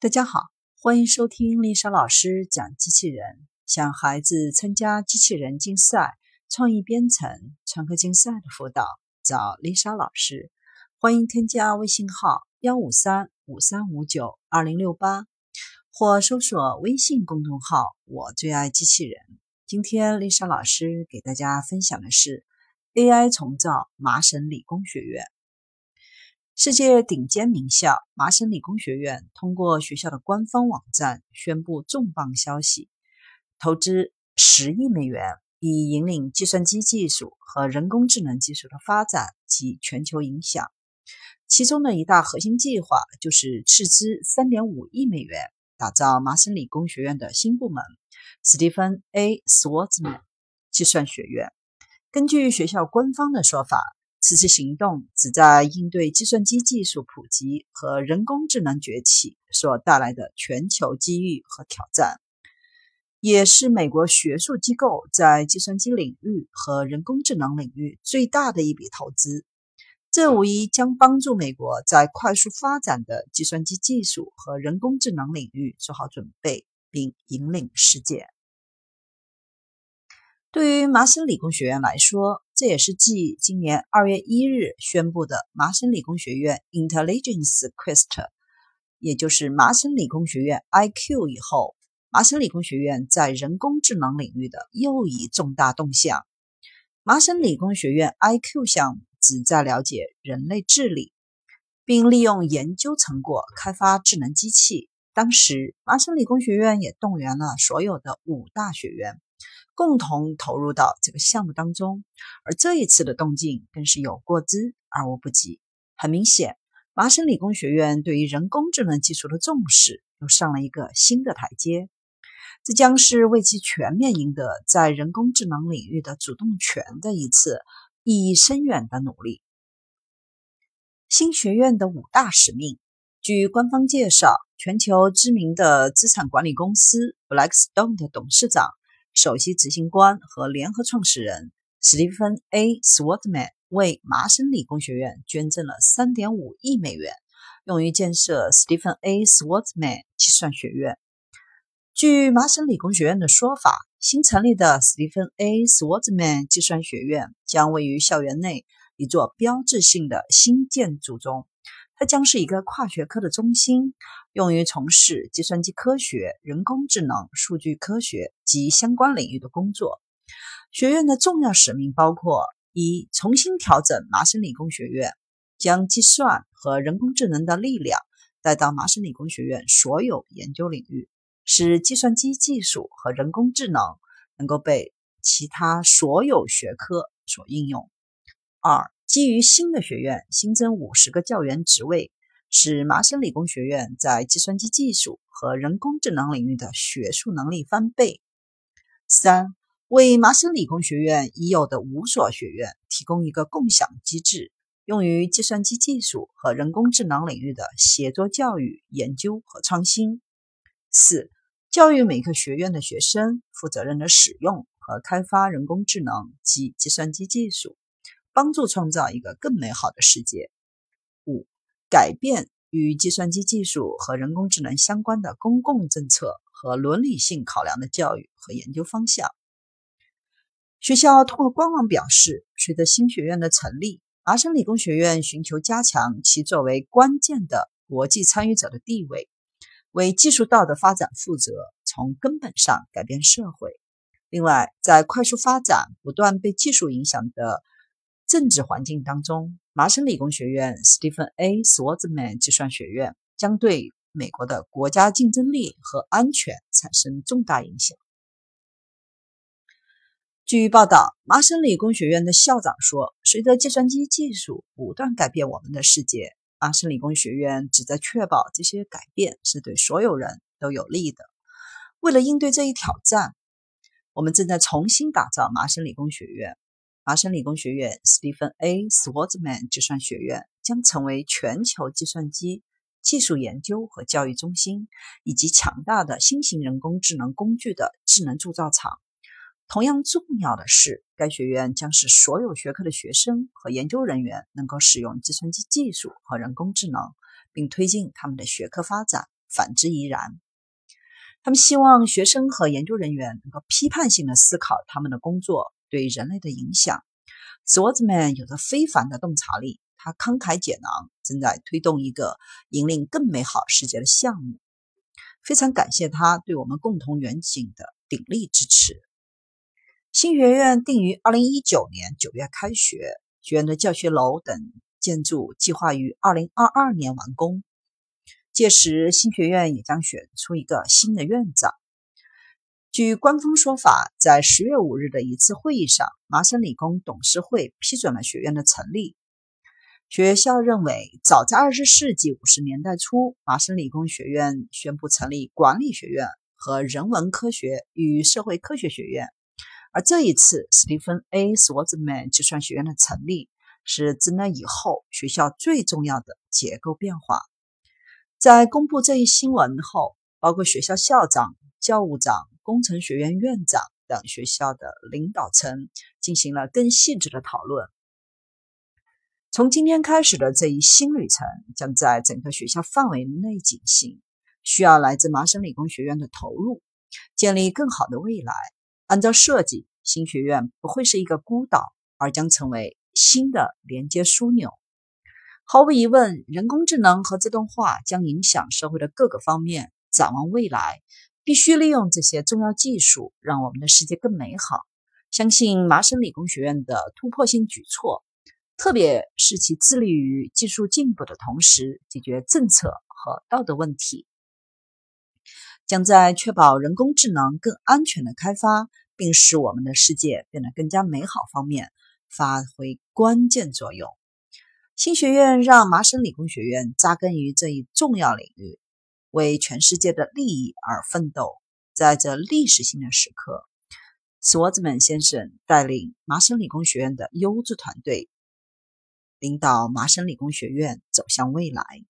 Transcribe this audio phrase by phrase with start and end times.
[0.00, 0.44] 大家好，
[0.80, 3.48] 欢迎收听丽莎老师讲机器人。
[3.66, 6.16] 想孩子参加机器人竞赛、
[6.48, 7.28] 创意编程、
[7.66, 8.86] 创客竞赛的辅导，
[9.24, 10.52] 找丽莎老师。
[11.00, 15.26] 欢迎添加微信号幺五三五三五九二零六八，
[15.92, 19.20] 或搜索微信公众号“我最爱机器人”。
[19.66, 22.44] 今天丽莎老师给大家分享的是
[22.94, 25.24] AI 重造麻省理工学院。
[26.60, 32.88] 世界顶尖名校麻省理工学院通过学校的官方网站宣布重磅消息：
[33.60, 40.66] 投资十亿美元，以引领计算机技术和人工智能技术的发展及全球影响。
[41.46, 47.84] 其中的一大核心计划就是斥资三点五亿美元，打造麻省理工学院的新部门——
[48.42, 50.22] 史蒂芬 ·A· 斯沃兹曼
[50.72, 51.52] 计算学院。
[52.10, 53.94] 根据学校官方的说法。
[54.20, 62.20] 此次行动旨在应对计算机技术普及和人工智能崛起所带来的全球机遇和挑战，
[63.20, 69.44] 也是美国学术机构在计算机领域和人工智能领域最大的一笔投资。
[70.10, 78.26] 这无疑将帮助美国在快速发展的计算机技术和人工智能领域做好准备，并引领世界。
[80.50, 88.26] 对于麻省理工学院来说，这也是继今年二月一日宣布的麻省理工学院 Intelligence Quest，
[88.98, 91.76] 也就是麻省理工学院 IQ 以后，
[92.10, 96.26] 麻省理工学院在人工智能领域的又一重大动向。
[97.04, 101.12] 麻省理工学院 IQ 项目旨在了解人类智力，
[101.84, 104.87] 并利用研究成果开发智能机器。
[105.18, 109.20] 当时，麻省理工学院也动员了所有的五大学院。
[109.74, 112.04] 共同投入到这个项目当中，
[112.44, 115.58] 而这一次的动静更是有过之而无不及。
[115.96, 116.56] 很明显，
[116.94, 121.88] 麻省理工学院对于人工智能技术的重视又上了一个新的台阶。
[122.62, 127.58] 这将是为其全面赢得在人工智能领域的主动权的一次
[128.04, 129.42] 意义深远的努力。
[131.08, 132.78] 新学院的五大使命，
[133.20, 138.66] 据官方介绍，全球知名的资产管理公司 Blackstone 的董事长。
[139.14, 147.12] 首席执行官和联合创始人史蒂芬 ·A· Swartman 为麻省理工学院捐赠了3.5亿美元，
[147.66, 150.98] 用于建设史蒂芬 ·A· Swartman 计算学院。
[151.94, 158.66] 据麻省理工学院的说法，新成立的史蒂芬 ·A· Swartman 计算学院将位于校园内
[158.98, 161.46] 一座标志性的新建筑中。
[161.94, 163.94] 它将是一个跨学科的中心，
[164.32, 170.00] 用于从事计算机科学、人工智能、数据科学及相关领域的工作。
[170.70, 175.12] 学院的重要使命包括：一、重新调整麻省理工学院，
[175.58, 178.00] 将计算和人工智能的力量
[178.42, 181.08] 带到麻省理工学院所有研究领域，
[181.44, 183.80] 使计算机技术和人工智能
[184.36, 187.90] 能够被其他所有学科所应用；
[188.70, 192.12] 二、基于新的学院新增五十个教员职位，
[192.50, 198.20] 使麻省理工学院在计算机技术和人工智能领域的学术能力翻倍。
[199.06, 199.54] 三、
[199.88, 204.52] 为麻省理工学院已有的五所学院提供一个共享机制，
[204.84, 210.20] 用于计算机技术和人工智能领域的协作教育、研究和创新。
[210.90, 211.30] 四、
[211.70, 217.78] 教育每个学院的学生负责任的使用和开发人工智能及计算机技术。
[218.38, 220.48] 帮助创造一个更美好的世界。
[221.24, 221.48] 五、
[221.90, 229.28] 改变与计算机技术和人工智能相关的公共政策和伦理性考量的教育和研究方向。
[230.78, 239.28] 学校通过官网表示，随着新学院的成立，麻省理工学院寻求加强其作为关键的国际参与者的地位，
[239.90, 241.50] 为技术道德发展负责，
[241.84, 243.80] 从根本上改变社会。
[244.28, 247.64] 另外，在快速发展、不断被技术影响的
[248.28, 257.96] 政治环境当中，麻省理工学院 Stephen ·A· 斯沃兹曼计算学院将对美国的国家竞争力和安全产生重大影响。
[260.44, 271.24] 据报道，麻省理工学院的校长说：“随着计算机技术不断改变我们的世界，麻省理工学院旨在确保这些改变是对所有人都有利的。
[272.00, 273.34] 为了应对这一挑战，
[274.12, 276.58] 我们正在重新打造麻省理工学院。”
[277.08, 282.62] 麻省理工学院史蒂芬 ·A· 斯沃兹曼计算学院将成为全球计算机
[283.00, 284.88] 技术研究和教育中心，
[285.22, 289.00] 以及强大的新型人工智能工具的智能铸造厂。
[289.68, 297.00] 同样重要的是，该学院将使所有学科的学生和研究人员能够使用计算机技术和人工智能，
[297.54, 300.38] 并推进他们的学科发展，反之亦然。
[301.42, 307.04] 他们希望学生和研究人员能够批判性的思考他们的工作对人类的影响。
[307.66, 312.38] Swartzman 有着非凡的洞察力，他慷慨解囊，正在推动一个
[312.70, 314.58] 引领更美好世界的项目。
[315.42, 319.02] 非常感谢他对我们共同远景的鼎力支持。
[320.12, 327.62] 新学院定于二零一九年九月开学，学院的教学楼等建筑计划于二零二二年完工。
[328.52, 331.72] 届时，新学院也将选出一个新的院长。
[332.98, 339.14] 据官方说法，在十月五日的一次会议上，麻省理工董事会批准了学院的成立。
[340.08, 349.28] 学校认为，早在二十世纪五十年代初，麻省理工学院宣布成立管理学院和人文科学与社会科学学院。
[349.92, 353.48] 而这一次，史蒂芬 ·A· 斯沃兹曼计算学院的成立，
[353.84, 357.42] 是自那以后学校最重要的结构变化。
[358.40, 362.34] 在公布这一新闻后，包括学校校长、教务长、
[362.68, 365.88] 工程学院院长等学校的领导层
[366.20, 367.88] 进行了更细致的讨论。
[369.50, 374.20] 从今天开始的这一新旅程将在整个学校范围内进行，
[374.62, 376.82] 需要来自麻省理工学院的投入，
[377.36, 378.52] 建立更好的未来。
[379.06, 384.74] 按照设计，新学院不会是一个孤岛，而将成为新的连接枢纽。
[385.64, 389.90] 毫无疑问，人工智能和自动化将影响社会的各个方面。
[390.10, 391.02] 展望未来，
[391.48, 394.82] 必须利用这些重要技术，让我们的世界更美好。
[395.30, 398.22] 相信麻省理工学院的突破性举措，
[398.76, 404.26] 特别是其致力于技术进步的同时解决政策和道德问题。
[405.86, 411.90] 将在确保人工智能更安全的开发，并使我们的世界变得更加美好方面
[412.28, 414.10] 发挥关键作用。
[414.96, 418.78] 新学院让麻省理工学院扎根于这一重要领域，
[419.30, 421.56] 为全世界的利益而奋斗。
[421.92, 423.64] 在这历史性的时刻，
[424.40, 428.28] 斯沃兹曼先生带领麻省理工学院的优质团队，
[429.40, 432.04] 领导麻省理工学院走向未来。